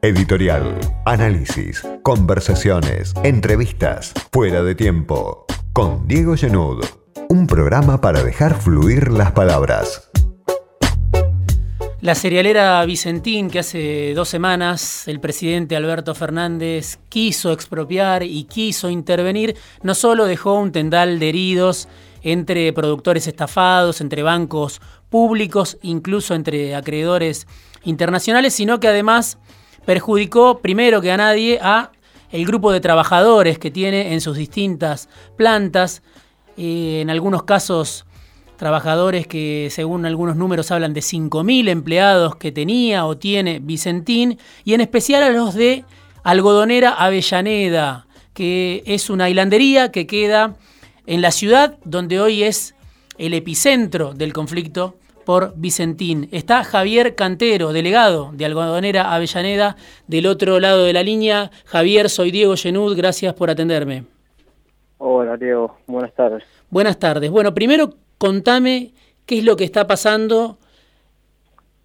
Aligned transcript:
Editorial, 0.00 0.78
análisis, 1.06 1.82
conversaciones, 2.04 3.14
entrevistas, 3.24 4.12
fuera 4.30 4.62
de 4.62 4.76
tiempo. 4.76 5.44
Con 5.72 6.06
Diego 6.06 6.36
Genud. 6.36 6.84
Un 7.28 7.48
programa 7.48 8.00
para 8.00 8.22
dejar 8.22 8.54
fluir 8.54 9.10
las 9.10 9.32
palabras. 9.32 10.08
La 12.00 12.14
cerealera 12.14 12.84
Vicentín, 12.84 13.50
que 13.50 13.58
hace 13.58 14.12
dos 14.14 14.28
semanas 14.28 15.08
el 15.08 15.18
presidente 15.18 15.74
Alberto 15.74 16.14
Fernández 16.14 17.00
quiso 17.08 17.50
expropiar 17.50 18.22
y 18.22 18.44
quiso 18.44 18.90
intervenir, 18.90 19.56
no 19.82 19.96
solo 19.96 20.26
dejó 20.26 20.54
un 20.54 20.70
tendal 20.70 21.18
de 21.18 21.28
heridos 21.28 21.88
entre 22.22 22.72
productores 22.72 23.26
estafados, 23.26 24.00
entre 24.00 24.22
bancos 24.22 24.80
públicos, 25.08 25.76
incluso 25.82 26.36
entre 26.36 26.76
acreedores 26.76 27.48
internacionales, 27.82 28.54
sino 28.54 28.78
que 28.78 28.86
además 28.86 29.38
perjudicó 29.88 30.58
primero 30.58 31.00
que 31.00 31.10
a 31.10 31.16
nadie 31.16 31.58
a 31.62 31.92
el 32.30 32.44
grupo 32.44 32.72
de 32.72 32.80
trabajadores 32.80 33.58
que 33.58 33.70
tiene 33.70 34.12
en 34.12 34.20
sus 34.20 34.36
distintas 34.36 35.08
plantas, 35.34 36.02
eh, 36.58 36.98
en 37.00 37.08
algunos 37.08 37.44
casos 37.44 38.04
trabajadores 38.58 39.26
que 39.26 39.68
según 39.70 40.04
algunos 40.04 40.36
números 40.36 40.70
hablan 40.72 40.92
de 40.92 41.00
5.000 41.00 41.70
empleados 41.70 42.36
que 42.36 42.52
tenía 42.52 43.06
o 43.06 43.16
tiene 43.16 43.60
Vicentín, 43.60 44.38
y 44.62 44.74
en 44.74 44.82
especial 44.82 45.22
a 45.22 45.30
los 45.30 45.54
de 45.54 45.86
Algodonera 46.22 46.90
Avellaneda, 46.90 48.06
que 48.34 48.82
es 48.84 49.08
una 49.08 49.30
hilandería 49.30 49.90
que 49.90 50.06
queda 50.06 50.54
en 51.06 51.22
la 51.22 51.30
ciudad 51.30 51.78
donde 51.86 52.20
hoy 52.20 52.42
es 52.42 52.74
el 53.16 53.32
epicentro 53.32 54.12
del 54.12 54.34
conflicto 54.34 54.96
por 55.28 55.52
Vicentín. 55.56 56.26
Está 56.32 56.64
Javier 56.64 57.14
Cantero, 57.14 57.74
delegado 57.74 58.30
de 58.32 58.46
Algodonera 58.46 59.12
Avellaneda, 59.12 59.76
del 60.06 60.24
otro 60.24 60.58
lado 60.58 60.84
de 60.84 60.94
la 60.94 61.02
línea. 61.02 61.50
Javier, 61.66 62.08
soy 62.08 62.30
Diego 62.30 62.56
Genud, 62.56 62.96
gracias 62.96 63.34
por 63.34 63.50
atenderme. 63.50 64.06
Hola 64.96 65.36
Diego, 65.36 65.76
buenas 65.86 66.14
tardes. 66.14 66.44
Buenas 66.70 66.98
tardes. 66.98 67.30
Bueno, 67.30 67.52
primero 67.52 67.92
contame 68.16 68.94
qué 69.26 69.40
es 69.40 69.44
lo 69.44 69.56
que 69.56 69.64
está 69.64 69.86
pasando 69.86 70.56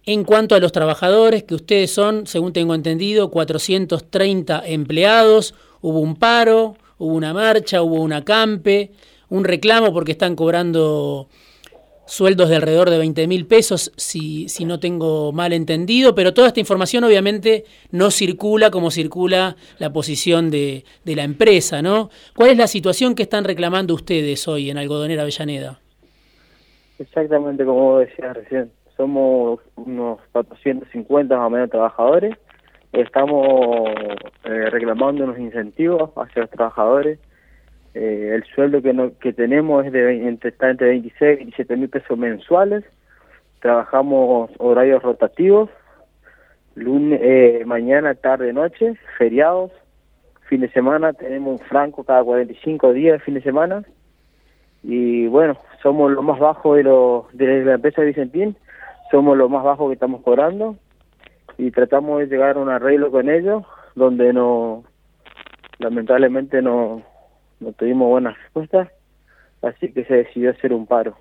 en 0.06 0.24
cuanto 0.24 0.54
a 0.54 0.58
los 0.58 0.72
trabajadores, 0.72 1.42
que 1.42 1.54
ustedes 1.54 1.90
son, 1.90 2.26
según 2.26 2.54
tengo 2.54 2.74
entendido, 2.74 3.30
430 3.30 4.62
empleados, 4.64 5.54
hubo 5.82 5.98
un 5.98 6.16
paro, 6.16 6.76
hubo 6.96 7.12
una 7.12 7.34
marcha, 7.34 7.82
hubo 7.82 8.00
una 8.00 8.24
campe, 8.24 8.92
un 9.28 9.44
reclamo 9.44 9.92
porque 9.92 10.12
están 10.12 10.34
cobrando 10.34 11.28
sueldos 12.06 12.48
de 12.48 12.56
alrededor 12.56 12.90
de 12.90 12.98
20 12.98 13.26
mil 13.26 13.46
pesos, 13.46 13.92
si, 13.96 14.48
si 14.48 14.64
no 14.64 14.78
tengo 14.80 15.32
mal 15.32 15.52
entendido, 15.52 16.14
pero 16.14 16.34
toda 16.34 16.48
esta 16.48 16.60
información 16.60 17.04
obviamente 17.04 17.64
no 17.90 18.10
circula 18.10 18.70
como 18.70 18.90
circula 18.90 19.56
la 19.78 19.92
posición 19.92 20.50
de, 20.50 20.84
la 21.04 21.24
empresa, 21.24 21.82
¿no? 21.82 22.10
¿Cuál 22.36 22.50
es 22.50 22.58
la 22.58 22.66
situación 22.66 23.14
que 23.14 23.22
están 23.22 23.44
reclamando 23.44 23.94
ustedes 23.94 24.46
hoy 24.48 24.70
en 24.70 24.78
Algodonera 24.78 25.22
Avellaneda? 25.22 25.80
Exactamente 26.98 27.64
como 27.64 27.98
decía 27.98 28.32
recién, 28.32 28.70
somos 28.96 29.60
unos 29.76 30.20
450 30.32 31.36
más 31.36 31.46
o 31.46 31.50
menos 31.50 31.70
trabajadores, 31.70 32.36
estamos 32.92 33.88
eh, 34.44 34.70
reclamando 34.70 35.24
unos 35.24 35.38
incentivos 35.38 36.10
hacia 36.16 36.42
los 36.42 36.50
trabajadores, 36.50 37.18
eh, 37.94 38.32
el 38.34 38.44
sueldo 38.54 38.82
que, 38.82 38.92
no, 38.92 39.16
que 39.18 39.32
tenemos 39.32 39.86
es 39.86 39.92
de 39.92 40.28
entre, 40.28 40.50
está 40.50 40.70
entre 40.70 40.88
26 40.88 41.20
y 41.20 41.36
27 41.36 41.76
mil 41.76 41.88
pesos 41.88 42.18
mensuales, 42.18 42.84
trabajamos 43.60 44.50
horarios 44.58 45.02
rotativos, 45.02 45.70
lunes, 46.74 47.20
eh, 47.22 47.62
mañana, 47.66 48.14
tarde, 48.14 48.52
noche, 48.52 48.94
feriados, 49.16 49.70
fin 50.48 50.60
de 50.60 50.70
semana 50.70 51.12
tenemos 51.12 51.60
un 51.60 51.66
franco 51.66 52.04
cada 52.04 52.22
45 52.22 52.92
días, 52.92 53.22
fin 53.22 53.34
de 53.34 53.42
semana, 53.42 53.84
y 54.82 55.26
bueno, 55.28 55.56
somos 55.82 56.12
lo 56.12 56.22
más 56.22 56.38
bajo 56.38 56.74
de, 56.74 56.82
lo, 56.82 57.28
de 57.32 57.64
la 57.64 57.74
empresa 57.74 58.02
de 58.02 58.08
Vicentín, 58.08 58.56
somos 59.10 59.36
lo 59.36 59.48
más 59.48 59.64
bajo 59.64 59.88
que 59.88 59.94
estamos 59.94 60.22
cobrando. 60.22 60.76
Y 61.56 61.70
tratamos 61.70 62.18
de 62.20 62.26
llegar 62.26 62.56
a 62.56 62.60
un 62.60 62.68
arreglo 62.68 63.10
con 63.10 63.30
ellos 63.30 63.64
donde 63.94 64.32
no 64.32 64.82
lamentablemente 65.78 66.60
no, 66.62 67.02
no 67.60 67.72
tuvimos 67.72 68.08
buenas 68.08 68.36
respuestas, 68.38 68.88
así 69.62 69.92
que 69.92 70.04
se 70.04 70.14
decidió 70.14 70.50
hacer 70.50 70.72
un 70.72 70.86
paro. 70.86 71.16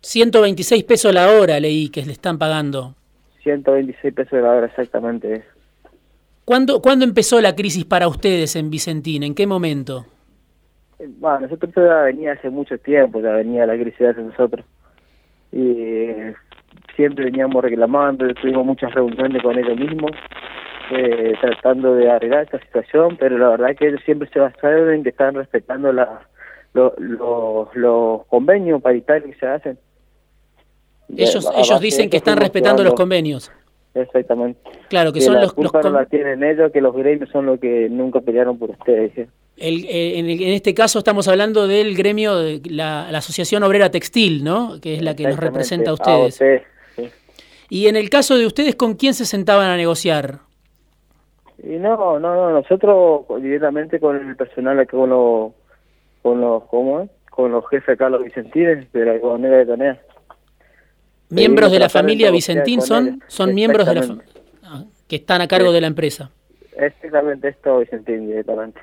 126 0.00 0.84
pesos 0.84 1.14
la 1.14 1.30
hora 1.30 1.58
leí 1.60 1.88
que 1.88 2.04
le 2.04 2.12
están 2.12 2.38
pagando. 2.38 2.94
126 3.42 4.14
pesos 4.14 4.42
la 4.42 4.50
hora, 4.50 4.66
exactamente. 4.66 5.44
¿Cuándo, 6.44 6.82
¿Cuándo 6.82 7.04
empezó 7.04 7.40
la 7.40 7.54
crisis 7.54 7.84
para 7.84 8.06
ustedes 8.06 8.54
en 8.56 8.70
Vicentín? 8.70 9.22
¿En 9.22 9.34
qué 9.34 9.46
momento? 9.46 10.06
Bueno, 11.18 11.40
nosotros 11.40 11.72
ya 11.74 12.02
venía 12.02 12.32
hace 12.32 12.50
mucho 12.50 12.78
tiempo, 12.78 13.20
ya 13.20 13.30
venía 13.30 13.66
la 13.66 13.74
crisis 13.74 14.08
hace 14.08 14.22
nosotros. 14.22 14.64
Y 15.52 16.08
siempre 16.96 17.26
veníamos 17.26 17.62
reclamando, 17.62 18.26
tuvimos 18.34 18.66
muchas 18.66 18.92
reuniones 18.92 19.42
con 19.42 19.58
ellos 19.58 19.78
mismos, 19.78 20.12
eh, 20.90 21.34
tratando 21.40 21.94
de 21.94 22.10
arreglar 22.10 22.44
esta 22.44 22.60
situación, 22.60 23.16
pero 23.18 23.38
la 23.38 23.50
verdad 23.50 23.70
es 23.70 23.78
que 23.78 23.88
ellos 23.88 24.00
siempre 24.04 24.28
se 24.30 24.38
basaron 24.38 24.92
en 24.92 25.02
que 25.02 25.10
están 25.10 25.34
respetando 25.34 25.92
la, 25.92 26.20
los 26.72 26.92
los 27.74 28.26
convenios 28.26 28.82
paritarios 28.82 29.32
que 29.32 29.38
se 29.38 29.46
hacen. 29.46 29.78
Ellos, 31.16 31.48
ellos 31.56 31.80
dicen 31.80 32.10
que 32.10 32.16
están 32.16 32.38
respetando 32.38 32.82
los 32.82 32.94
convenios. 32.94 33.52
Exactamente. 33.94 34.60
Claro, 34.88 35.12
que, 35.12 35.20
son 35.20 35.34
la 35.34 35.42
los, 35.42 35.52
culpa 35.52 35.80
no 35.82 35.90
la 35.90 36.06
tienen 36.06 36.42
ellos, 36.42 36.72
que 36.72 36.80
los 36.80 36.94
gremios 36.94 37.30
son 37.30 37.46
los 37.46 37.60
que 37.60 37.88
nunca 37.88 38.20
pelearon 38.20 38.58
por 38.58 38.70
ustedes. 38.70 39.28
El, 39.56 39.84
eh, 39.84 40.18
en, 40.18 40.28
el, 40.28 40.42
en, 40.42 40.48
este 40.48 40.74
caso 40.74 40.98
estamos 40.98 41.28
hablando 41.28 41.68
del 41.68 41.96
gremio, 41.96 42.36
de 42.36 42.60
la, 42.68 43.08
la, 43.12 43.18
Asociación 43.18 43.62
Obrera 43.62 43.90
Textil, 43.90 44.42
¿no? 44.42 44.80
Que 44.80 44.96
es 44.96 45.02
la 45.02 45.14
que 45.14 45.28
nos 45.28 45.38
representa 45.38 45.90
a 45.90 45.94
ustedes. 45.94 46.42
Ah, 46.42 46.62
sí. 46.96 47.04
Y 47.68 47.86
en 47.86 47.96
el 47.96 48.10
caso 48.10 48.36
de 48.36 48.46
ustedes, 48.46 48.74
¿con 48.74 48.94
quién 48.94 49.14
se 49.14 49.24
sentaban 49.24 49.68
a 49.68 49.76
negociar? 49.76 50.40
Y 51.62 51.76
no, 51.76 52.18
no, 52.18 52.34
no, 52.34 52.50
nosotros 52.50 53.26
directamente 53.40 54.00
con 54.00 54.16
el 54.16 54.36
personal 54.36 54.78
aquí, 54.80 54.96
con 54.96 55.10
los, 55.10 55.52
con 56.22 56.40
los, 56.40 56.64
¿cómo 56.64 57.00
es? 57.00 57.10
Con 57.30 57.52
los 57.52 57.68
jefes 57.68 57.98
Carlos 57.98 58.24
Vicentines 58.24 58.90
de 58.92 59.04
la 59.04 59.18
Gobernera 59.18 59.58
de 59.58 59.66
Tonea. 59.66 60.00
¿Miembros 61.30 61.72
de 61.72 61.78
la 61.78 61.88
familia 61.88 62.30
Vicentín 62.30 62.80
son? 62.80 63.22
¿Son 63.26 63.54
miembros 63.54 63.86
de 63.86 63.94
la? 63.94 64.18
Ah, 64.62 64.84
que 65.08 65.16
están 65.16 65.40
a 65.40 65.48
cargo 65.48 65.68
sí. 65.68 65.74
de 65.74 65.80
la 65.80 65.86
empresa. 65.86 66.30
Exactamente, 66.76 67.48
esto 67.48 67.78
Vicentín 67.78 68.26
directamente. 68.26 68.80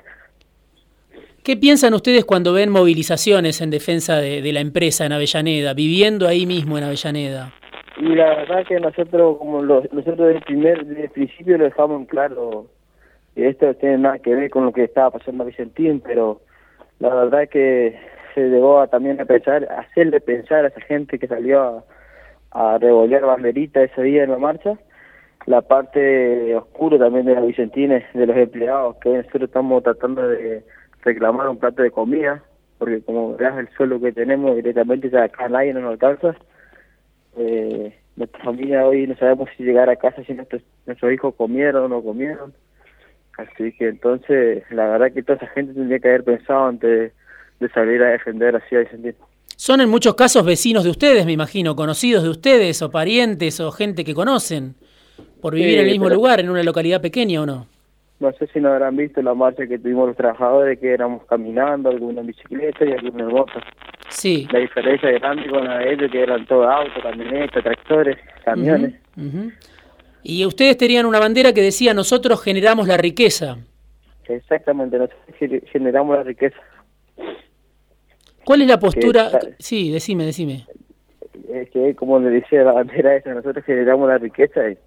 ¿Qué 1.42 1.56
piensan 1.56 1.92
ustedes 1.94 2.24
cuando 2.24 2.52
ven 2.52 2.70
movilizaciones 2.70 3.60
en 3.60 3.70
defensa 3.70 4.16
de, 4.16 4.42
de, 4.42 4.52
la 4.52 4.60
empresa 4.60 5.04
en 5.04 5.12
Avellaneda, 5.12 5.74
viviendo 5.74 6.28
ahí 6.28 6.46
mismo 6.46 6.78
en 6.78 6.84
Avellaneda? 6.84 7.52
Y 7.98 8.14
la 8.14 8.36
verdad 8.36 8.66
que 8.66 8.80
nosotros, 8.80 9.38
como 9.38 9.62
lo, 9.62 9.82
nosotros 9.92 10.16
desde 10.16 10.38
el, 10.38 10.42
primer, 10.42 10.86
desde 10.86 11.04
el 11.04 11.10
principio 11.10 11.58
lo 11.58 11.64
dejamos 11.64 12.00
en 12.00 12.06
claro, 12.06 12.66
que 13.34 13.48
esto 13.48 13.66
no 13.66 13.74
tiene 13.74 13.98
nada 13.98 14.18
que 14.18 14.34
ver 14.34 14.50
con 14.50 14.64
lo 14.64 14.72
que 14.72 14.84
estaba 14.84 15.10
pasando 15.10 15.44
a 15.44 15.46
Vicentín, 15.46 16.00
pero 16.00 16.40
la 16.98 17.14
verdad 17.14 17.48
que 17.48 17.98
se 18.34 18.48
llegó 18.48 18.80
a, 18.80 18.86
también 18.86 19.20
a 19.20 19.24
pensar, 19.24 19.68
a 19.70 19.80
hacerle 19.80 20.20
pensar 20.20 20.64
a 20.64 20.68
esa 20.68 20.80
gente 20.80 21.18
que 21.18 21.26
salió 21.26 21.62
a, 21.62 21.84
a 22.74 22.78
revolear 22.78 23.22
banderita 23.22 23.82
ese 23.82 24.02
día 24.02 24.24
en 24.24 24.30
la 24.30 24.38
marcha, 24.38 24.78
la 25.46 25.60
parte 25.60 26.54
oscura 26.54 26.98
también 26.98 27.26
de 27.26 27.34
los 27.34 27.46
vicentines, 27.46 28.04
de 28.14 28.26
los 28.26 28.36
empleados, 28.36 28.96
que 28.96 29.10
nosotros 29.10 29.42
estamos 29.44 29.82
tratando 29.82 30.28
de 30.28 30.62
reclamar 31.02 31.48
un 31.48 31.58
plato 31.58 31.82
de 31.82 31.90
comida, 31.90 32.42
porque 32.78 33.02
como 33.02 33.36
veas 33.36 33.58
el 33.58 33.68
suelo 33.70 34.00
que 34.00 34.12
tenemos 34.12 34.54
directamente 34.56 35.10
ya 35.10 35.24
acá 35.24 35.48
nadie 35.48 35.72
nos 35.74 35.84
alcanza. 35.84 36.36
Eh, 37.36 37.94
nuestra 38.16 38.44
familia 38.44 38.86
hoy 38.86 39.06
no 39.06 39.16
sabemos 39.16 39.48
si 39.56 39.64
llegar 39.64 39.88
a 39.88 39.96
casa 39.96 40.22
si 40.24 40.34
nuestros, 40.34 40.62
nuestros 40.86 41.12
hijos 41.12 41.34
comieron 41.34 41.84
o 41.84 41.88
no 41.88 42.02
comieron. 42.02 42.52
Así 43.38 43.72
que 43.72 43.88
entonces 43.88 44.64
la 44.70 44.86
verdad 44.86 45.12
que 45.12 45.22
toda 45.22 45.36
esa 45.36 45.48
gente 45.48 45.72
tendría 45.72 45.98
que 45.98 46.08
haber 46.08 46.24
pensado 46.24 46.66
antes 46.66 47.12
de, 47.60 47.68
salir 47.70 48.02
a 48.02 48.10
defender 48.10 48.56
así 48.56 48.76
a 48.76 48.80
Vicentín. 48.80 49.14
Son 49.56 49.80
en 49.80 49.88
muchos 49.88 50.14
casos 50.14 50.44
vecinos 50.44 50.84
de 50.84 50.90
ustedes, 50.90 51.24
me 51.24 51.32
imagino, 51.32 51.76
conocidos 51.76 52.24
de 52.24 52.30
ustedes 52.30 52.82
o 52.82 52.90
parientes 52.90 53.60
o 53.60 53.70
gente 53.70 54.04
que 54.04 54.14
conocen 54.14 54.74
por 55.40 55.54
vivir 55.54 55.70
sí, 55.70 55.74
en 55.76 55.80
el 55.80 55.90
mismo 55.92 56.08
lugar, 56.08 56.40
en 56.40 56.50
una 56.50 56.62
localidad 56.62 57.00
pequeña 57.00 57.42
o 57.42 57.46
no 57.46 57.66
no 58.22 58.32
sé 58.34 58.46
si 58.46 58.60
nos 58.60 58.72
habrán 58.72 58.96
visto 58.96 59.20
la 59.20 59.34
marcha 59.34 59.66
que 59.66 59.78
tuvimos 59.78 60.06
los 60.06 60.16
trabajadores, 60.16 60.78
que 60.78 60.94
éramos 60.94 61.24
caminando, 61.26 61.90
algunos 61.90 62.18
en 62.18 62.28
bicicleta 62.28 62.84
y 62.84 62.92
algunos 62.92 63.20
en 63.20 63.36
moto. 63.36 63.52
Sí. 64.12 64.46
La 64.52 64.58
diferencia 64.60 65.10
grande 65.10 65.48
con 65.48 65.64
la 65.64 65.78
de 65.78 65.94
ellos, 65.94 66.10
que 66.10 66.22
eran 66.22 66.46
todos 66.46 66.66
autos, 66.66 67.02
camionetas, 67.02 67.62
tractores, 67.62 68.18
camiones. 68.44 68.94
Uh 69.16 69.20
-huh, 69.20 69.26
uh 69.26 69.44
-huh. 69.46 69.52
Y 70.22 70.46
ustedes 70.46 70.76
tenían 70.76 71.06
una 71.06 71.18
bandera 71.18 71.52
que 71.52 71.62
decía, 71.62 71.94
nosotros 71.94 72.42
generamos 72.42 72.86
la 72.86 72.96
riqueza. 72.96 73.56
Exactamente, 74.26 74.98
nosotros 74.98 75.20
generamos 75.72 76.16
la 76.16 76.22
riqueza. 76.22 76.56
¿Cuál 78.44 78.62
es 78.62 78.68
la 78.68 78.78
postura? 78.78 79.30
Que, 79.30 79.54
sí, 79.58 79.90
decime, 79.90 80.24
decime. 80.24 80.66
Es 81.52 81.70
que, 81.70 81.94
como 81.94 82.18
le 82.20 82.30
decía 82.30 82.62
la 82.62 82.72
bandera 82.72 83.16
esa, 83.16 83.34
nosotros 83.34 83.64
generamos 83.64 84.08
la 84.08 84.18
riqueza 84.18 84.60
y, 84.70 84.78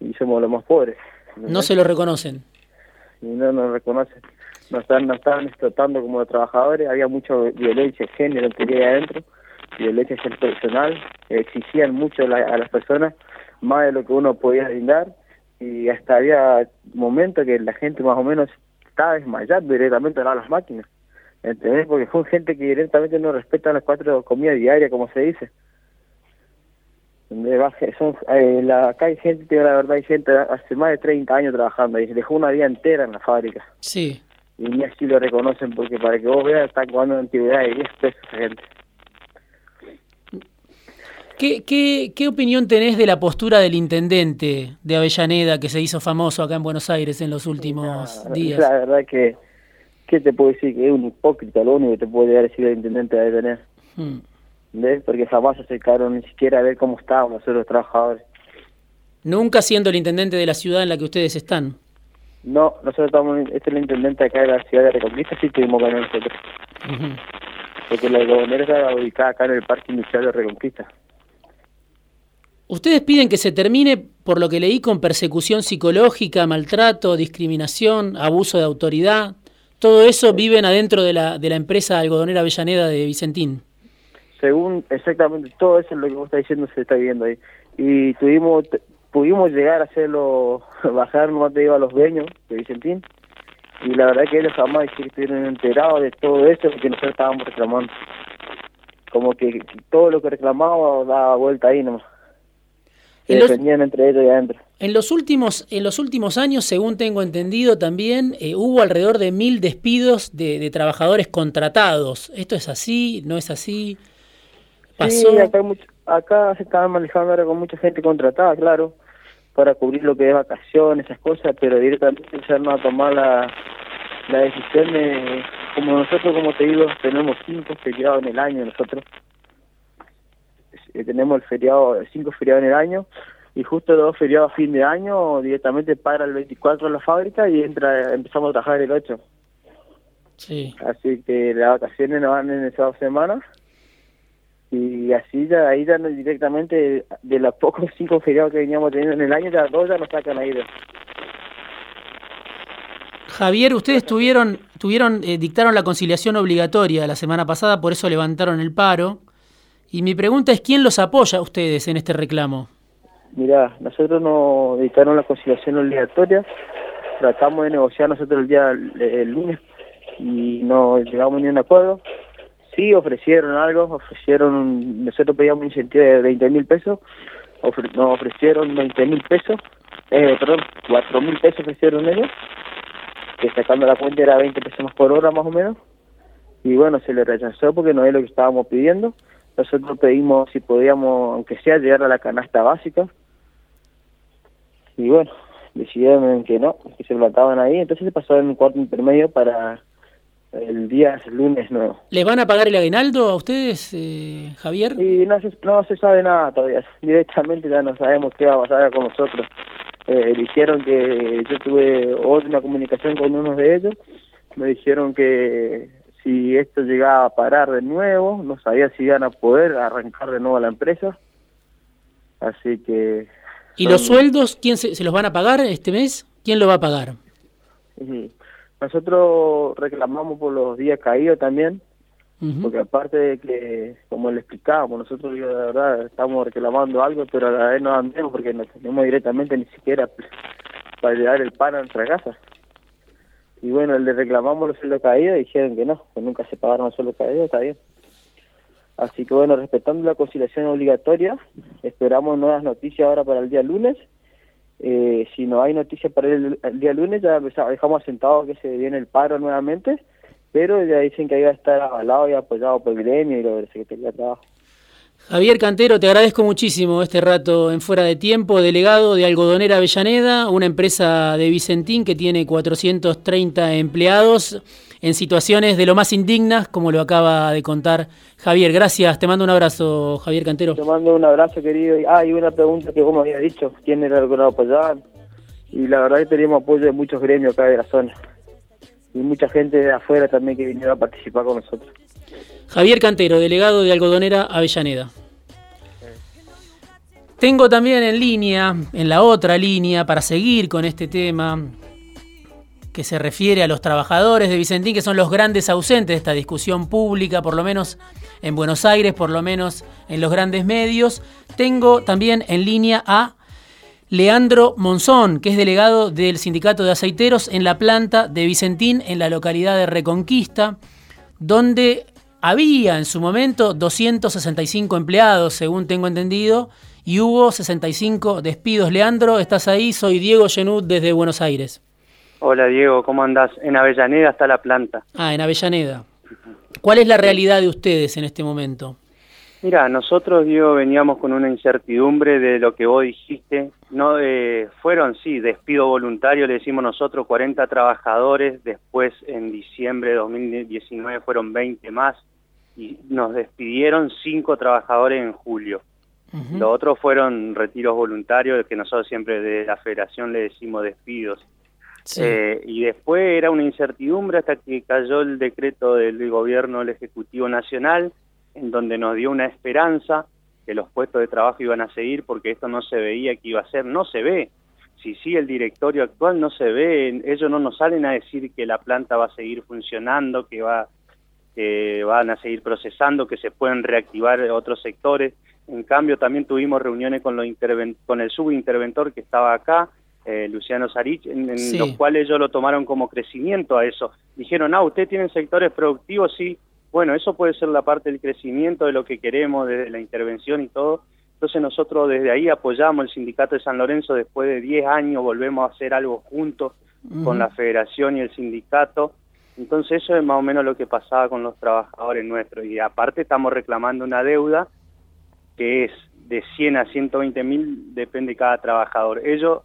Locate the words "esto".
112.34-112.54, 216.56-216.82, 372.50-372.68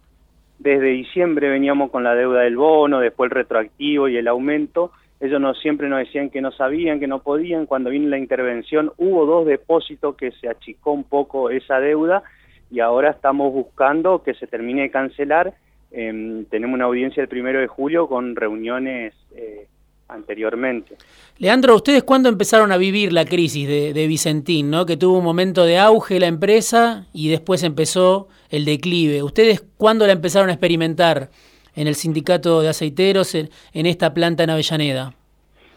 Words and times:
desde 0.58 0.86
diciembre 0.86 1.48
veníamos 1.48 1.90
con 1.90 2.04
la 2.04 2.14
deuda 2.14 2.42
del 2.42 2.56
bono, 2.56 3.00
después 3.00 3.30
el 3.30 3.36
retroactivo 3.36 4.08
y 4.08 4.16
el 4.16 4.28
aumento. 4.28 4.92
Ellos 5.20 5.58
siempre 5.60 5.88
nos 5.88 6.00
decían 6.00 6.30
que 6.30 6.40
no 6.40 6.52
sabían, 6.52 7.00
que 7.00 7.06
no 7.06 7.22
podían. 7.22 7.66
Cuando 7.66 7.90
vino 7.90 8.08
la 8.08 8.18
intervención 8.18 8.92
hubo 8.98 9.26
dos 9.26 9.46
depósitos 9.46 10.16
que 10.16 10.32
se 10.32 10.48
achicó 10.48 10.92
un 10.92 11.04
poco 11.04 11.50
esa 11.50 11.80
deuda 11.80 12.22
y 12.70 12.80
ahora 12.80 13.10
estamos 13.10 13.52
buscando 13.52 14.22
que 14.22 14.34
se 14.34 14.46
termine 14.46 14.82
de 14.82 14.90
cancelar. 14.90 15.54
Em, 15.90 16.44
tenemos 16.46 16.74
una 16.74 16.84
audiencia 16.86 17.22
el 17.22 17.28
primero 17.28 17.60
de 17.60 17.66
julio 17.66 18.08
con 18.08 18.36
reuniones 18.36 19.14
eh, 19.34 19.68
anteriormente. 20.08 20.96
Leandro, 21.38 21.74
¿ustedes 21.74 22.02
cuándo 22.04 22.28
empezaron 22.28 22.72
a 22.72 22.76
vivir 22.76 23.12
la 23.12 23.24
crisis 23.24 23.68
de, 23.68 24.06
Vicentín, 24.06 24.70
¿no? 24.70 24.86
que 24.86 24.96
tuvo 24.96 25.18
un 25.18 25.24
momento 25.24 25.64
de 25.64 25.78
auge 25.78 26.20
la 26.20 26.26
empresa 26.26 27.06
y 27.12 27.28
después 27.28 27.62
empezó 27.62 28.28
el 28.50 28.64
declive? 28.64 29.22
¿Ustedes 29.22 29.64
cuándo 29.76 30.06
la 30.06 30.12
empezaron 30.12 30.48
a 30.48 30.52
experimentar 30.52 31.30
en 31.74 31.86
el 31.86 31.94
sindicato 31.94 32.62
de 32.62 32.68
aceiteros 32.68 33.34
en, 33.34 33.50
esta 33.72 34.14
planta 34.14 34.44
en 34.44 34.50
Avellaneda? 34.50 35.12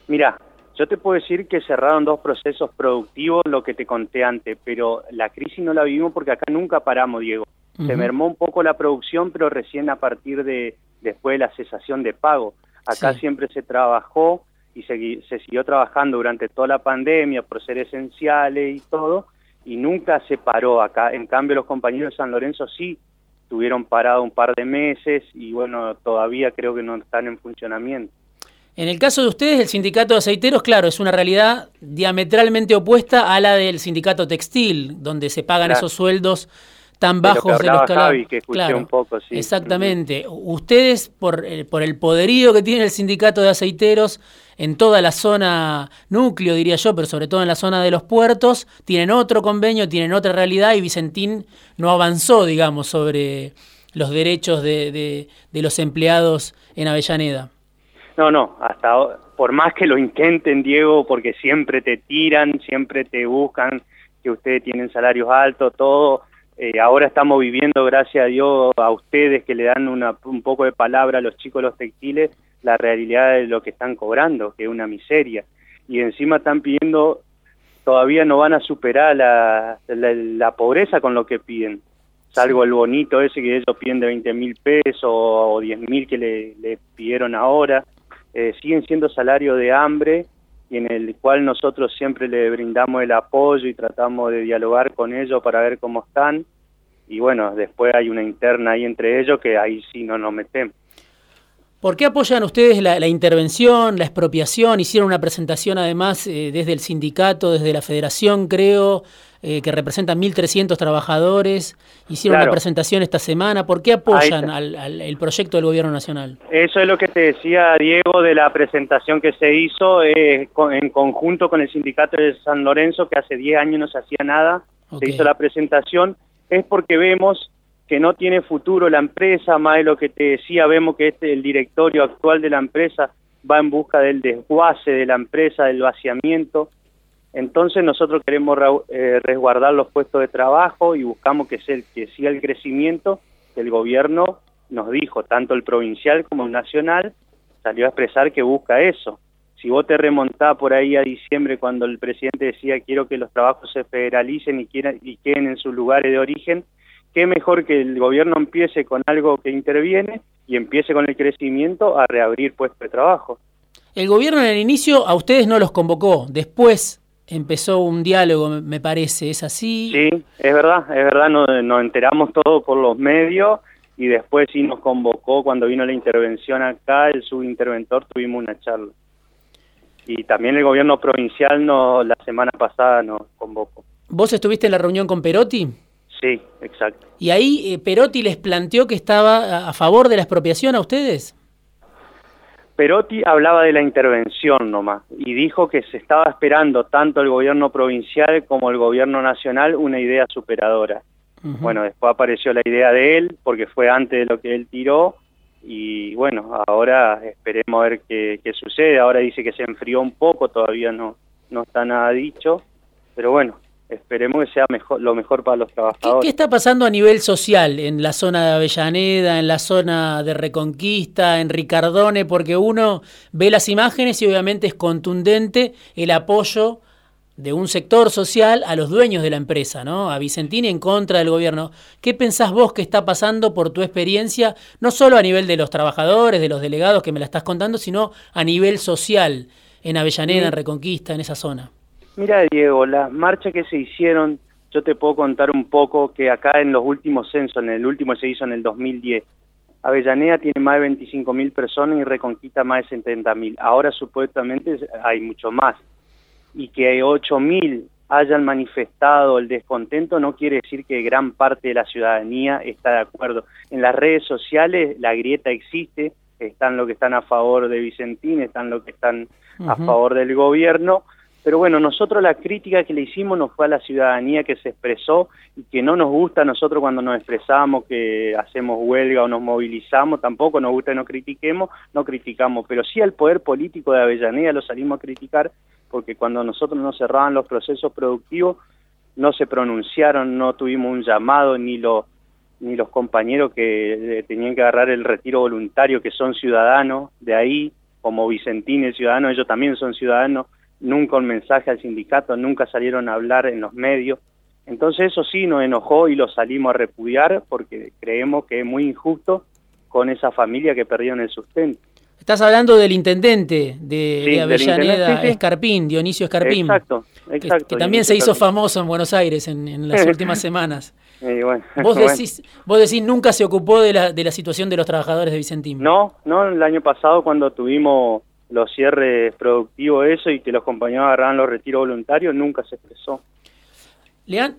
Mira, 0.08 0.40
yo 0.76 0.88
te 0.88 0.98
puedo 0.98 1.20
decir 1.20 1.48
que 1.48 1.62
cerraron 1.62 2.06
dos 2.06 2.22
procesos 2.22 2.72
productivos, 2.76 3.44
lo 3.46 3.64
que 3.64 3.74
te 3.74 3.86
conté 3.86 4.24
antes, 4.24 4.58
pero 4.64 5.04
la 5.12 5.30
crisis 5.30 5.60
no 5.60 5.74
la 5.74 5.84
vivimos 5.84 6.14
porque 6.14 6.32
acá 6.32 6.46
nunca 6.52 6.80
paramos, 6.80 7.22
Diego. 7.22 7.46
Se 7.86 7.96
mermó 7.96 8.28
un 8.28 8.36
poco 8.36 8.62
la 8.62 8.74
producción, 8.74 9.32
pero 9.32 9.50
recién 9.50 9.90
a 9.90 9.96
partir 9.96 10.44
de 10.44 10.76
después 11.00 11.36
de 11.36 11.38
la 11.40 11.56
cesación 11.56 12.04
de 12.04 12.14
pago. 12.14 12.54
Acá 12.90 13.14
siempre 13.14 13.48
se 13.48 13.62
trabajó 13.62 14.44
y 14.76 14.84
se, 14.84 15.22
se 15.28 15.40
siguió 15.40 15.64
trabajando 15.64 16.18
durante 16.18 16.48
toda 16.48 16.68
la 16.68 16.80
pandemia 16.80 17.42
por 17.42 17.64
ser 17.64 17.78
esenciales 17.78 18.78
y 18.78 18.80
todo, 18.90 19.28
y 19.66 19.76
nunca 19.78 20.22
se 20.28 20.38
paró 20.38 20.82
acá. 20.82 21.12
En 21.14 21.28
cambio, 21.28 21.56
los 21.56 21.66
compañeros 21.66 22.12
de 22.12 22.18
San 22.18 22.32
Lorenzo 22.32 22.68
sí 22.68 22.98
tuvieron 23.50 23.84
parado 23.84 24.22
un 24.24 24.32
par 24.32 24.54
de 24.56 24.64
meses 24.64 25.24
y 25.34 25.52
bueno, 25.52 25.96
todavía 25.96 26.52
creo 26.52 26.76
que 26.76 26.84
no 26.84 26.96
están 26.96 27.28
en 27.28 27.38
funcionamiento. 27.40 28.14
En 28.76 28.88
el 28.88 28.98
caso 28.98 29.24
de 29.24 29.28
ustedes, 29.28 29.60
el 29.60 29.68
sindicato 29.68 30.14
de 30.14 30.20
aceiteros, 30.20 30.64
claro, 30.64 30.88
es 30.88 31.02
una 31.02 31.12
realidad 31.12 31.70
diametralmente 31.82 32.76
opuesta 32.76 33.34
a 33.34 33.40
la 33.42 33.56
del 33.56 33.80
sindicato 33.80 34.26
textil, 34.26 35.04
donde 35.04 35.30
se 35.30 35.44
pagan 35.44 35.72
esos 35.72 35.92
sueldos 35.92 36.48
tan 37.00 37.22
bajos 37.22 37.58
de 37.58 37.68
los 37.68 37.82
Javi, 37.88 38.26
que 38.26 38.38
escuché 38.38 38.74
un 38.74 38.86
poco, 38.86 39.20
sí. 39.22 39.38
Exactamente. 39.38 40.26
Ustedes, 40.28 41.10
por, 41.10 41.46
eh, 41.46 41.64
por 41.64 41.82
el 41.82 41.98
poderío 41.98 42.54
que 42.54 42.62
tiene 42.62 42.84
el 42.84 42.90
sindicato 42.90 43.42
de 43.42 43.50
aceiteros 43.50 44.20
en 44.58 44.76
toda 44.76 45.02
la 45.02 45.14
zona 45.14 45.90
núcleo, 46.10 46.54
diría 46.54 46.76
yo, 46.76 46.94
pero 46.94 47.08
sobre 47.08 47.30
todo 47.30 47.42
en 47.42 47.48
la 47.48 47.56
zona 47.56 47.82
de 47.82 47.90
los 47.90 48.04
puertos, 48.04 48.68
tienen 48.84 49.12
otro 49.12 49.42
convenio, 49.42 49.88
tienen 49.88 50.12
otra 50.12 50.34
realidad 50.34 50.74
y 50.76 50.82
Vicentín 50.82 51.46
no 51.78 51.90
avanzó, 51.90 52.46
digamos, 52.46 52.88
sobre 52.88 53.54
los 53.94 54.10
derechos 54.10 54.62
de, 54.62 54.92
de, 54.92 55.30
de 55.52 55.62
los 55.62 55.80
empleados 55.80 56.54
en 56.76 56.90
Avellaneda. 56.90 57.50
No, 58.18 58.30
no, 58.30 58.58
hasta 58.62 59.18
por 59.38 59.54
más 59.54 59.74
que 59.74 59.88
lo 59.88 59.98
intenten, 59.98 60.64
Diego, 60.64 61.08
porque 61.08 61.32
siempre 61.36 61.82
te 61.82 61.96
tiran, 61.96 62.60
siempre 62.60 63.06
te 63.06 63.26
buscan 63.26 63.82
que 64.22 64.32
ustedes 64.32 64.62
tienen 64.66 64.92
salarios 64.92 65.30
altos, 65.30 65.74
todo, 65.78 66.24
eh, 66.62 66.78
ahora 66.82 67.08
estamos 67.08 67.40
viviendo, 67.40 67.86
gracias 67.86 68.26
a 68.26 68.28
Dios, 68.28 68.74
a 68.76 68.92
ustedes 68.92 69.46
que 69.46 69.56
le 69.56 69.64
dan 69.64 69.88
un 69.88 70.42
poco 70.42 70.66
de 70.66 70.74
palabra 70.74 71.20
a 71.20 71.22
los 71.22 71.38
chicos 71.38 71.64
los 71.64 71.78
textiles, 71.78 72.32
la 72.64 72.76
realidad 72.76 73.36
de 73.36 73.48
lo 73.48 73.64
que 73.64 73.70
están 73.70 73.96
cobrando, 73.96 74.54
que 74.58 74.64
es 74.64 74.70
una 74.70 74.86
miseria. 74.86 75.46
Y 75.88 76.02
encima 76.02 76.36
están 76.36 76.60
pidiendo, 76.60 77.22
todavía 77.86 78.26
no 78.26 78.40
van 78.40 78.52
a 78.52 78.60
superar 78.60 79.16
la, 79.16 79.80
la, 79.88 80.52
pobreza 80.52 81.00
con 81.00 81.14
lo 81.14 81.26
que 81.26 81.40
piden. 81.40 81.82
Salvo 82.32 82.66
el 82.66 82.74
bonito 82.74 83.22
ese 83.22 83.42
que 83.42 83.56
ellos 83.56 83.78
piden 83.80 84.02
de 84.02 84.08
20 84.08 84.34
mil 84.34 84.58
pesos 84.62 85.02
o 85.06 85.62
10 85.62 85.80
mil 85.90 86.08
que 86.08 86.18
le, 86.18 86.78
pidieron 86.94 87.36
ahora. 87.36 87.86
Eh, 88.34 88.54
siguen 88.62 88.86
siendo 88.86 89.08
salario 89.08 89.56
de 89.56 89.72
hambre 89.72 90.26
y 90.70 90.78
en 90.78 90.92
el 90.92 91.16
cual 91.16 91.44
nosotros 91.44 91.94
siempre 91.98 92.28
le 92.28 92.50
brindamos 92.50 93.02
el 93.02 93.12
apoyo 93.12 93.68
y 93.68 93.74
tratamos 93.74 94.32
de 94.32 94.42
dialogar 94.42 94.94
con 94.94 95.14
ellos 95.14 95.42
para 95.42 95.62
ver 95.62 95.80
cómo 95.80 96.06
están. 96.08 96.46
Y 97.08 97.20
bueno, 97.20 97.56
después 97.56 97.94
hay 97.96 98.10
una 98.10 98.22
interna 98.22 98.72
ahí 98.72 98.86
entre 98.86 99.20
ellos 99.20 99.40
que 99.40 99.58
ahí 99.58 99.82
sí 99.92 100.04
no 100.04 100.18
nos 100.18 100.32
metemos. 100.32 100.76
¿Por 101.82 101.96
qué 101.96 102.06
apoyan 102.08 102.44
ustedes 102.44 102.82
la, 102.82 103.08
intervención, 103.08 103.98
la 103.98 104.04
expropiación? 104.04 104.82
Hicieron 104.82 105.08
una 105.08 105.22
presentación 105.22 105.78
además 105.78 106.28
eh, 106.28 106.52
desde 106.52 106.74
el 106.74 106.80
sindicato, 106.80 107.54
desde 107.54 107.72
la 107.72 107.82
federación, 107.82 108.50
creo, 108.50 109.04
eh, 109.42 109.62
que 109.62 109.72
representan 109.72 110.22
1.300 110.22 110.76
trabajadores. 110.76 111.78
Hicieron 112.10 112.42
una 112.42 112.52
presentación 112.52 113.02
esta 113.02 113.18
semana. 113.18 113.66
¿Por 113.66 113.82
qué 113.82 113.94
apoyan 113.94 114.50
al, 114.50 114.76
el 115.00 115.18
proyecto 115.18 115.56
del 115.56 115.68
Gobierno 115.68 115.90
Nacional? 115.90 116.38
Eso 116.52 116.82
es 116.82 116.86
lo 116.86 116.98
que 116.98 117.08
te 117.08 117.22
decía 117.22 117.78
Diego 117.80 118.22
de 118.22 118.36
la 118.36 118.52
presentación 118.52 119.22
que 119.22 119.32
se 119.40 119.54
hizo 119.54 120.04
eh, 120.04 120.50
en 120.72 120.90
conjunto 120.90 121.50
con 121.50 121.62
el 121.62 121.72
sindicato 121.72 122.18
de 122.18 122.38
San 122.44 122.66
Lorenzo, 122.66 123.08
que 123.08 123.20
hace 123.20 123.38
10 123.38 123.58
años 123.58 123.80
no 123.80 123.88
se 123.88 124.00
hacía 124.00 124.26
nada. 124.26 124.64
Se 125.00 125.12
hizo 125.12 125.24
la 125.24 125.36
presentación. 125.36 126.18
Es 126.50 126.66
porque 126.66 126.98
vemos 126.98 127.50
que 127.90 128.00
no 128.00 128.14
tiene 128.14 128.44
futuro 128.44 128.88
la 128.88 129.00
empresa, 129.00 129.58
más 129.58 129.78
de 129.78 129.84
lo 129.84 129.98
que 129.98 130.10
te 130.10 130.24
decía, 130.24 130.68
vemos 130.68 130.96
que 130.96 131.08
este, 131.08 131.34
el 131.34 131.42
directorio 131.42 132.04
actual 132.04 132.40
de 132.40 132.52
la 132.52 132.60
empresa 132.60 133.10
va 133.50 133.58
en 133.58 133.72
busca 133.72 134.00
del 134.00 134.22
desguace 134.22 134.92
de 134.92 135.08
la 135.08 135.16
empresa, 135.16 135.66
del 135.66 135.82
vaciamiento, 135.82 136.70
Entonces 137.34 137.84
nosotros 137.84 138.22
queremos 138.24 138.60
eh, 138.90 139.20
resguardar 139.24 139.74
los 139.74 139.88
puestos 139.92 140.22
de 140.22 140.28
trabajo 140.28 140.96
y 140.96 141.04
buscamos 141.04 141.48
que, 141.48 141.58
sea, 141.60 141.78
que 141.96 142.08
siga 142.08 142.30
el 142.30 142.42
crecimiento 142.42 143.22
que 143.56 143.62
el 143.62 143.72
gobierno 143.72 144.40
nos 144.70 144.92
dijo, 144.92 145.24
tanto 145.24 145.56
el 145.56 145.64
provincial 145.64 146.26
como 146.26 146.46
el 146.46 146.52
nacional, 146.52 147.14
salió 147.64 147.86
a 147.86 147.90
expresar 147.90 148.32
que 148.32 148.44
busca 148.44 148.82
eso. 148.82 149.20
Si 149.56 149.70
vos 149.70 149.88
te 149.88 149.98
remontás 149.98 150.58
por 150.58 150.74
ahí 150.74 150.96
a 150.96 151.02
diciembre 151.02 151.58
cuando 151.58 151.86
el 151.86 151.98
presidente 151.98 152.46
decía 152.46 152.80
quiero 152.82 153.08
que 153.08 153.18
los 153.18 153.32
trabajos 153.32 153.72
se 153.72 153.84
federalicen 153.84 154.60
y, 154.62 154.68
y 155.02 155.18
queden 155.18 155.48
en 155.48 155.58
sus 155.58 155.74
lugares 155.74 156.12
de 156.12 156.20
origen, 156.20 156.64
qué 157.14 157.26
mejor 157.26 157.66
que 157.66 157.82
el 157.82 158.00
gobierno 158.00 158.36
empiece 158.38 158.86
con 158.86 159.02
algo 159.06 159.38
que 159.38 159.50
interviene 159.50 160.22
y 160.48 160.56
empiece 160.56 160.94
con 160.94 161.08
el 161.08 161.16
crecimiento 161.16 162.00
a 162.00 162.08
reabrir 162.08 162.54
puestos 162.54 162.80
de 162.80 162.90
trabajo. 162.90 163.40
El 163.96 164.08
gobierno 164.08 164.40
en 164.40 164.48
el 164.48 164.58
inicio 164.58 165.08
a 165.08 165.16
ustedes 165.16 165.48
no 165.48 165.60
los 165.60 165.72
convocó, 165.72 166.26
después 166.30 167.02
empezó 167.28 167.80
un 167.80 168.02
diálogo, 168.04 168.50
me 168.62 168.80
parece, 168.80 169.30
¿es 169.30 169.44
así? 169.44 169.92
Sí, 169.94 170.24
es 170.40 170.54
verdad, 170.54 170.80
es 170.90 171.04
verdad, 171.06 171.30
nos, 171.30 171.48
nos 171.64 171.82
enteramos 171.82 172.32
todo 172.34 172.62
por 172.62 172.78
los 172.78 172.98
medios 172.98 173.60
y 173.98 174.08
después 174.08 174.48
sí 174.52 174.64
nos 174.64 174.80
convocó 174.80 175.44
cuando 175.44 175.68
vino 175.68 175.86
la 175.86 175.94
intervención 175.94 176.62
acá, 176.62 177.10
el 177.10 177.22
subinterventor, 177.22 178.06
tuvimos 178.06 178.44
una 178.44 178.60
charla. 178.60 178.92
Y 180.08 180.24
también 180.24 180.58
el 180.58 180.64
gobierno 180.64 181.00
provincial 181.00 181.64
no, 181.64 182.04
la 182.04 182.16
semana 182.26 182.52
pasada 182.52 183.04
nos 183.04 183.22
convocó. 183.38 183.84
¿Vos 184.08 184.34
estuviste 184.34 184.66
en 184.68 184.72
la 184.72 184.78
reunión 184.80 185.06
con 185.06 185.22
Perotti? 185.22 185.68
Sí, 186.22 186.42
exacto. 186.62 187.08
¿Y 187.18 187.30
ahí 187.30 187.74
eh, 187.74 187.80
Perotti 187.80 188.22
les 188.22 188.38
planteó 188.38 188.88
que 188.88 188.96
estaba 188.96 189.70
a 189.70 189.74
favor 189.74 190.10
de 190.10 190.18
la 190.18 190.24
expropiación 190.24 190.76
a 190.76 190.82
ustedes? 190.82 191.36
Perotti 192.76 193.22
hablaba 193.26 193.64
de 193.64 193.74
la 193.74 193.82
intervención 193.82 194.72
nomás 194.72 195.04
y 195.18 195.34
dijo 195.34 195.68
que 195.68 195.82
se 195.84 195.98
estaba 195.98 196.30
esperando 196.30 196.86
tanto 196.86 197.20
el 197.22 197.30
gobierno 197.30 197.72
provincial 197.72 198.46
como 198.46 198.70
el 198.70 198.78
gobierno 198.78 199.22
nacional 199.22 199.76
una 199.76 200.00
idea 200.00 200.26
superadora. 200.30 201.02
Bueno, 201.42 201.84
después 201.84 202.12
apareció 202.12 202.54
la 202.54 202.62
idea 202.66 202.92
de 202.92 203.18
él 203.18 203.38
porque 203.44 203.66
fue 203.68 203.90
antes 203.90 204.20
de 204.20 204.34
lo 204.34 204.42
que 204.42 204.54
él 204.56 204.68
tiró 204.68 205.16
y 205.62 206.16
bueno, 206.16 206.62
ahora 206.68 207.22
esperemos 207.24 207.80
a 207.80 207.90
ver 207.90 208.02
qué, 208.08 208.40
qué 208.44 208.54
sucede. 208.54 209.00
Ahora 209.00 209.20
dice 209.20 209.44
que 209.44 209.54
se 209.54 209.64
enfrió 209.64 210.02
un 210.02 210.12
poco, 210.12 210.50
todavía 210.50 210.92
no, 210.92 211.16
no 211.50 211.64
está 211.64 211.84
nada 211.86 212.12
dicho, 212.12 212.62
pero 213.16 213.32
bueno, 213.32 213.58
esperemos 213.90 214.46
que 214.46 214.54
sea 214.54 214.66
mejor, 214.70 215.02
lo 215.02 215.16
mejor 215.16 215.44
para 215.44 215.58
los 215.58 215.72
trabajadores. 215.74 216.22
¿Qué, 216.22 216.30
está 216.30 216.50
pasando 216.50 216.86
a 216.86 216.90
nivel 216.90 217.22
social 217.22 217.80
en 217.80 218.02
la 218.02 218.14
zona 218.14 218.46
de 218.46 218.52
Avellaneda, 218.54 219.40
en 219.40 219.48
la 219.48 219.60
zona 219.60 220.24
de 220.24 220.34
Reconquista, 220.34 221.42
en 221.42 221.50
Ricardone? 221.50 222.26
Porque 222.26 222.56
uno 222.56 223.02
ve 223.32 223.50
las 223.50 223.68
imágenes 223.68 224.22
y 224.22 224.28
obviamente 224.28 224.68
es 224.68 224.76
contundente 224.76 225.74
el 225.96 226.12
apoyo 226.12 226.82
de 227.36 227.54
un 227.54 227.70
sector 227.70 228.12
social 228.12 228.64
a 228.68 228.76
los 228.76 228.90
dueños 228.90 229.24
de 229.24 229.30
la 229.30 229.38
empresa, 229.38 229.86
¿no? 229.86 230.12
A 230.12 230.20
Vicentini 230.20 230.68
en 230.68 230.78
contra 230.78 231.20
del 231.20 231.30
gobierno. 231.30 231.72
¿Qué 232.02 232.14
pensás 232.14 232.52
vos 232.52 232.74
que 232.74 232.82
está 232.82 233.06
pasando 233.06 233.54
por 233.54 233.70
tu 233.70 233.82
experiencia, 233.82 234.56
no 234.82 234.92
solo 234.92 235.18
a 235.18 235.22
nivel 235.22 235.48
de 235.48 235.56
los 235.56 235.70
trabajadores, 235.70 236.42
de 236.42 236.50
los 236.50 236.62
delegados 236.62 237.02
que 237.02 237.14
me 237.14 237.20
la 237.20 237.26
estás 237.26 237.44
contando, 237.44 237.78
sino 237.78 238.12
a 238.34 238.44
nivel 238.44 238.78
social 238.78 239.48
en 239.84 239.96
Avellaneda, 239.96 240.48
en 240.48 240.52
Reconquista, 240.52 241.14
en 241.14 241.22
esa 241.22 241.36
zona? 241.36 241.72
Mira, 242.20 242.44
Diego, 242.52 242.86
las 242.86 243.10
marchas 243.10 243.54
que 243.54 243.64
se 243.64 243.78
hicieron, 243.78 244.40
yo 244.72 244.84
te 244.84 244.94
puedo 244.94 245.16
contar 245.16 245.52
un 245.52 245.70
poco 245.70 246.12
que 246.12 246.30
acá 246.30 246.60
en 246.60 246.74
los 246.74 246.84
últimos 246.84 247.32
censos, 247.32 247.64
en 247.64 247.70
el 247.70 247.86
último 247.86 248.14
se 248.18 248.28
hizo 248.28 248.44
en 248.44 248.52
el 248.52 248.62
2010, 248.62 249.24
Avellaneda 249.84 250.38
tiene 250.38 250.60
más 250.60 250.82
de 250.82 250.90
25.000 250.90 251.54
personas 251.54 251.98
y 251.98 252.04
Reconquista 252.04 252.66
más 252.66 252.90
de 252.90 252.98
70.000. 252.98 253.56
Ahora 253.60 253.92
supuestamente 253.92 254.80
hay 255.02 255.22
mucho 255.22 255.50
más. 255.50 255.78
Y 256.54 256.68
que 256.68 257.02
8.000 257.02 257.86
hayan 258.10 258.44
manifestado 258.44 259.40
el 259.40 259.48
descontento 259.48 260.20
no 260.20 260.36
quiere 260.36 260.60
decir 260.62 260.84
que 260.84 261.02
gran 261.02 261.32
parte 261.32 261.70
de 261.70 261.76
la 261.76 261.86
ciudadanía 261.86 262.58
está 262.58 262.92
de 262.96 263.00
acuerdo. 263.00 263.46
En 263.72 263.82
las 263.82 263.96
redes 263.96 264.26
sociales 264.26 265.00
la 265.00 265.16
grieta 265.16 265.52
existe, 265.52 266.12
están 266.38 266.76
los 266.76 266.86
que 266.86 266.94
están 266.94 267.14
a 267.14 267.22
favor 267.22 267.70
de 267.70 267.80
Vicentín, 267.80 268.42
están 268.42 268.70
los 268.70 268.84
que 268.84 268.92
están 268.92 269.30
a 269.66 269.78
favor 269.78 270.16
del 270.16 270.36
gobierno, 270.36 271.04
pero 271.44 271.58
bueno, 271.58 271.80
nosotros 271.80 272.22
la 272.22 272.34
crítica 272.34 272.84
que 272.84 272.94
le 272.94 273.02
hicimos 273.02 273.38
no 273.38 273.48
fue 273.48 273.66
a 273.66 273.70
la 273.70 273.80
ciudadanía 273.80 274.44
que 274.44 274.58
se 274.58 274.70
expresó 274.70 275.30
y 275.56 275.64
que 275.64 275.82
no 275.82 275.96
nos 275.96 276.10
gusta 276.10 276.42
a 276.42 276.46
nosotros 276.46 276.82
cuando 276.82 277.02
nos 277.02 277.16
expresamos 277.16 277.86
que 277.86 278.36
hacemos 278.36 278.78
huelga 278.82 279.24
o 279.24 279.28
nos 279.28 279.42
movilizamos, 279.42 280.22
tampoco 280.22 280.60
nos 280.60 280.72
gusta 280.72 280.92
que 280.92 280.98
nos 280.98 281.08
critiquemos, 281.08 281.70
no 281.94 282.04
criticamos, 282.04 282.66
pero 282.68 282.84
sí 282.84 283.02
al 283.02 283.14
poder 283.14 283.40
político 283.40 283.94
de 283.94 284.02
Avellaneda 284.02 284.52
lo 284.52 284.62
salimos 284.62 284.98
a 284.98 285.02
criticar 285.02 285.52
porque 285.90 286.16
cuando 286.16 286.44
nosotros 286.44 286.80
nos 286.80 286.98
cerraban 286.98 287.34
los 287.34 287.48
procesos 287.48 287.92
productivos 287.94 288.58
no 289.16 289.34
se 289.34 289.48
pronunciaron, 289.48 290.38
no 290.38 290.54
tuvimos 290.54 290.92
un 290.92 291.04
llamado 291.04 291.58
ni 291.58 291.78
los 291.78 292.06
ni 292.60 292.76
los 292.76 292.90
compañeros 292.90 293.54
que 293.54 294.20
eh, 294.20 294.24
tenían 294.24 294.54
que 294.54 294.62
agarrar 294.62 294.90
el 294.90 295.06
retiro 295.06 295.40
voluntario 295.40 296.02
que 296.02 296.12
son 296.12 296.34
ciudadanos 296.34 297.10
de 297.22 297.34
ahí, 297.34 297.72
como 298.02 298.28
Vicentín 298.28 298.84
el 298.84 298.94
ciudadano, 298.94 299.30
ellos 299.30 299.48
también 299.48 299.78
son 299.78 299.94
ciudadanos, 299.94 300.48
nunca 300.80 301.18
un 301.18 301.26
mensaje 301.26 301.72
al 301.72 301.82
sindicato, 301.82 302.36
nunca 302.38 302.66
salieron 302.68 303.10
a 303.10 303.14
hablar 303.14 303.46
en 303.48 303.62
los 303.62 303.74
medios. 303.74 304.20
Entonces 304.66 305.12
eso 305.12 305.24
sí 305.24 305.48
nos 305.48 305.64
enojó 305.64 306.08
y 306.10 306.16
lo 306.16 306.28
salimos 306.28 306.72
a 306.72 306.78
repudiar 306.78 307.44
porque 307.50 307.92
creemos 308.00 308.46
que 308.46 308.60
es 308.60 308.66
muy 308.66 308.88
injusto 308.88 309.46
con 309.88 310.10
esa 310.10 310.32
familia 310.32 310.76
que 310.76 310.86
perdieron 310.86 311.20
el 311.20 311.30
sustento. 311.30 311.80
Estás 312.20 312.42
hablando 312.42 312.78
del 312.78 312.92
intendente 312.92 313.78
de, 313.80 314.40
Avellaneda, 314.42 315.24
Escarpín, 315.24 315.88
Dionisio 315.88 316.26
Escarpín. 316.26 316.66
Exacto, 316.66 317.06
exacto. 317.32 317.68
Que, 317.70 317.78
también 317.78 318.06
se 318.06 318.16
hizo 318.16 318.36
famoso 318.36 318.82
en 318.82 318.88
Buenos 318.88 319.14
Aires 319.14 319.48
en, 319.48 319.88
las 319.88 320.06
últimas 320.06 320.40
semanas. 320.40 320.94
vos, 321.82 321.96
decís, 321.96 322.44
vos 322.66 322.80
decís, 322.80 323.02
nunca 323.02 323.34
se 323.34 323.44
ocupó 323.44 323.82
de 323.82 323.94
la, 323.94 324.14
de 324.14 324.24
la 324.24 324.32
situación 324.32 324.70
de 324.70 324.78
los 324.78 324.86
trabajadores 324.86 325.32
de 325.32 325.38
Vicentín. 325.38 325.82
No, 325.82 326.14
no, 326.26 326.48
el 326.48 326.62
año 326.62 326.82
pasado 326.82 327.24
cuando 327.24 327.52
tuvimos 327.52 328.22
los 328.50 328.72
cierres 328.74 329.34
productivos, 329.36 330.08
eso, 330.08 330.30
y 330.30 330.42
que 330.42 330.52
los 330.52 330.64
compañeros 330.64 331.06
agarraban 331.06 331.38
los 331.38 331.50
retiros 331.50 331.82
voluntarios, 331.82 332.34
nunca 332.34 332.64
se 332.64 332.76
expresó. 332.76 333.22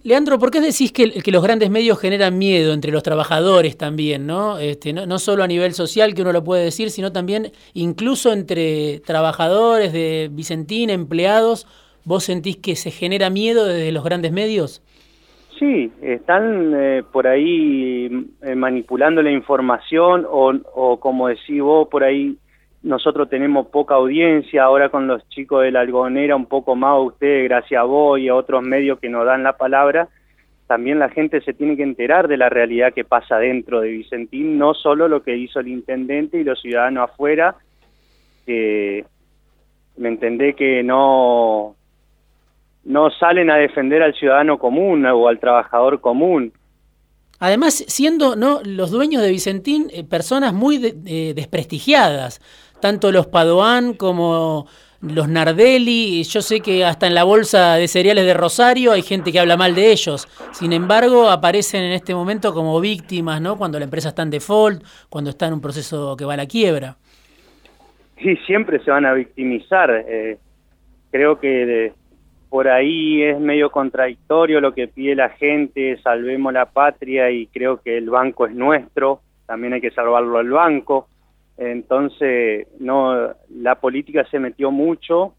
Leandro, 0.02 0.40
¿por 0.40 0.50
qué 0.50 0.60
decís 0.60 0.90
que, 0.90 1.12
que, 1.22 1.30
los 1.30 1.44
grandes 1.44 1.70
medios 1.70 2.00
generan 2.00 2.36
miedo 2.36 2.72
entre 2.72 2.90
los 2.90 3.04
trabajadores 3.04 3.78
también, 3.78 4.26
¿no? 4.26 4.58
Este, 4.58 4.92
¿no? 4.92 5.06
No 5.06 5.20
solo 5.20 5.44
a 5.44 5.46
nivel 5.46 5.74
social, 5.74 6.12
que 6.12 6.22
uno 6.22 6.32
lo 6.32 6.42
puede 6.42 6.64
decir, 6.64 6.90
sino 6.90 7.12
también 7.12 7.52
incluso 7.72 8.32
entre 8.32 8.98
trabajadores 8.98 9.92
de 9.92 10.28
Vicentín, 10.32 10.90
empleados, 10.90 11.68
¿vos 12.04 12.24
sentís 12.24 12.56
que 12.56 12.74
se 12.74 12.90
genera 12.90 13.30
miedo 13.30 13.64
desde 13.64 13.92
los 13.92 14.02
grandes 14.02 14.32
medios? 14.32 14.82
Sí, 15.60 15.92
están 16.02 16.72
eh, 16.74 17.04
por 17.12 17.28
ahí 17.28 18.08
eh, 18.42 18.54
manipulando 18.56 19.22
la 19.22 19.30
información 19.30 20.26
o, 20.28 20.52
o 20.74 20.98
como 20.98 21.28
decís 21.28 21.62
vos, 21.62 21.86
por 21.88 22.02
ahí 22.02 22.36
nosotros 22.82 23.28
tenemos 23.28 23.66
poca 23.66 23.94
audiencia, 23.94 24.64
ahora 24.64 24.88
con 24.88 25.06
los 25.06 25.28
chicos 25.28 25.62
de 25.62 25.70
la 25.70 25.80
algonera 25.80 26.34
un 26.34 26.46
poco 26.46 26.74
más, 26.74 26.98
ustedes, 27.00 27.44
gracias 27.44 27.78
a 27.78 27.84
vos 27.84 28.18
y 28.18 28.28
a 28.28 28.34
otros 28.34 28.62
medios 28.62 28.98
que 28.98 29.10
nos 29.10 29.26
dan 29.26 29.42
la 29.42 29.56
palabra, 29.56 30.08
también 30.66 30.98
la 30.98 31.08
gente 31.10 31.40
se 31.42 31.52
tiene 31.52 31.76
que 31.76 31.82
enterar 31.82 32.28
de 32.28 32.36
la 32.36 32.48
realidad 32.48 32.94
que 32.94 33.04
pasa 33.04 33.38
dentro 33.38 33.80
de 33.80 33.88
Vicentín, 33.88 34.56
no 34.56 34.72
solo 34.72 35.08
lo 35.08 35.22
que 35.22 35.36
hizo 35.36 35.60
el 35.60 35.68
intendente 35.68 36.38
y 36.38 36.44
los 36.44 36.60
ciudadanos 36.60 37.10
afuera, 37.10 37.56
que 38.46 39.04
me 39.96 40.08
entendé 40.08 40.54
que 40.54 40.82
no, 40.82 41.74
no 42.84 43.10
salen 43.10 43.50
a 43.50 43.56
defender 43.56 44.00
al 44.02 44.14
ciudadano 44.14 44.58
común 44.58 45.04
o 45.04 45.28
al 45.28 45.38
trabajador 45.38 46.00
común. 46.00 46.52
Además, 47.40 47.84
siendo 47.88 48.36
los 48.36 48.90
dueños 48.90 49.22
de 49.22 49.30
Vicentín 49.30 49.88
eh, 49.92 50.04
personas 50.04 50.52
muy 50.52 50.78
desprestigiadas, 50.78 52.40
tanto 52.80 53.12
los 53.12 53.26
Padoan 53.26 53.94
como 53.94 54.66
los 55.02 55.28
Nardelli, 55.28 56.22
yo 56.24 56.42
sé 56.42 56.60
que 56.60 56.84
hasta 56.84 57.06
en 57.06 57.14
la 57.14 57.24
bolsa 57.24 57.76
de 57.76 57.88
cereales 57.88 58.26
de 58.26 58.34
Rosario 58.34 58.92
hay 58.92 59.02
gente 59.02 59.32
que 59.32 59.40
habla 59.40 59.56
mal 59.56 59.74
de 59.74 59.92
ellos. 59.92 60.28
Sin 60.52 60.72
embargo, 60.72 61.30
aparecen 61.30 61.82
en 61.82 61.92
este 61.92 62.14
momento 62.14 62.52
como 62.52 62.80
víctimas, 62.80 63.40
¿no? 63.40 63.56
Cuando 63.56 63.78
la 63.78 63.84
empresa 63.84 64.10
está 64.10 64.22
en 64.22 64.30
default, 64.30 64.82
cuando 65.08 65.30
está 65.30 65.46
en 65.46 65.54
un 65.54 65.60
proceso 65.60 66.16
que 66.16 66.24
va 66.26 66.34
a 66.34 66.38
la 66.38 66.46
quiebra. 66.46 66.96
Sí, 68.22 68.36
siempre 68.46 68.78
se 68.84 68.90
van 68.90 69.06
a 69.06 69.14
victimizar. 69.14 70.04
Eh, 70.06 70.36
creo 71.10 71.40
que 71.40 71.94
por 72.50 72.68
ahí 72.68 73.22
es 73.22 73.40
medio 73.40 73.70
contradictorio 73.70 74.60
lo 74.60 74.74
que 74.74 74.88
pide 74.88 75.14
la 75.14 75.30
gente, 75.30 75.98
salvemos 76.02 76.52
la 76.52 76.66
patria 76.66 77.30
y 77.30 77.46
creo 77.46 77.80
que 77.80 77.96
el 77.96 78.10
banco 78.10 78.44
es 78.46 78.54
nuestro, 78.54 79.20
también 79.46 79.72
hay 79.72 79.80
que 79.80 79.92
salvarlo 79.92 80.36
al 80.36 80.50
banco. 80.50 81.08
Entonces, 81.60 82.68
no, 82.78 83.34
la 83.50 83.74
política 83.74 84.26
se 84.30 84.38
metió 84.38 84.70
mucho 84.70 85.34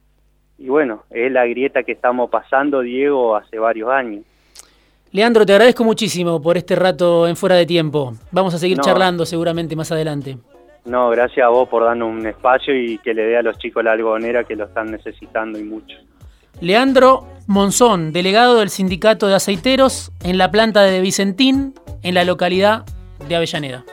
y 0.60 0.70
bueno, 0.70 1.04
es 1.10 1.32
la 1.32 1.48
grieta 1.48 1.82
que 1.82 1.94
estamos 1.94 2.30
pasando, 2.30 2.82
Diego, 2.82 3.36
hace 3.36 3.58
varios 3.58 3.90
años. 3.90 4.24
Leandro, 5.12 5.48
te 5.48 5.54
agradezco 5.54 5.84
muchísimo 5.84 6.40
por 6.40 6.58
este 6.58 6.76
rato 6.76 7.28
en 7.28 7.36
fuera 7.36 7.56
de 7.56 7.66
tiempo. 7.66 8.14
Vamos 8.32 8.54
a 8.54 8.60
seguir 8.60 8.78
charlando 8.78 9.26
seguramente 9.26 9.76
más 9.76 9.92
adelante. 9.92 10.38
No, 10.86 11.10
gracias 11.10 11.44
a 11.44 11.50
vos 11.50 11.68
por 11.68 11.84
darnos 11.84 12.10
un 12.10 12.28
espacio 12.28 12.76
y 12.76 13.00
que 13.00 13.16
le 13.16 13.24
dé 13.24 13.38
a 13.38 13.42
los 13.42 13.58
chicos 13.58 13.84
la 13.84 13.94
algodonera 13.94 14.44
que 14.44 14.56
lo 14.56 14.66
están 14.66 14.92
necesitando 14.92 15.58
y 15.58 15.64
mucho. 15.64 15.98
Leandro 16.60 17.26
Monzón, 17.48 18.14
delegado 18.14 18.60
del 18.60 18.70
Sindicato 18.70 19.26
de 19.26 19.34
Aceiteros 19.34 20.12
en 20.24 20.38
la 20.38 20.52
planta 20.52 20.84
de 20.84 21.02
Vicentín, 21.02 21.74
en 22.04 22.14
la 22.14 22.26
localidad 22.26 22.86
de 23.28 23.36
Avellaneda. 23.36 23.84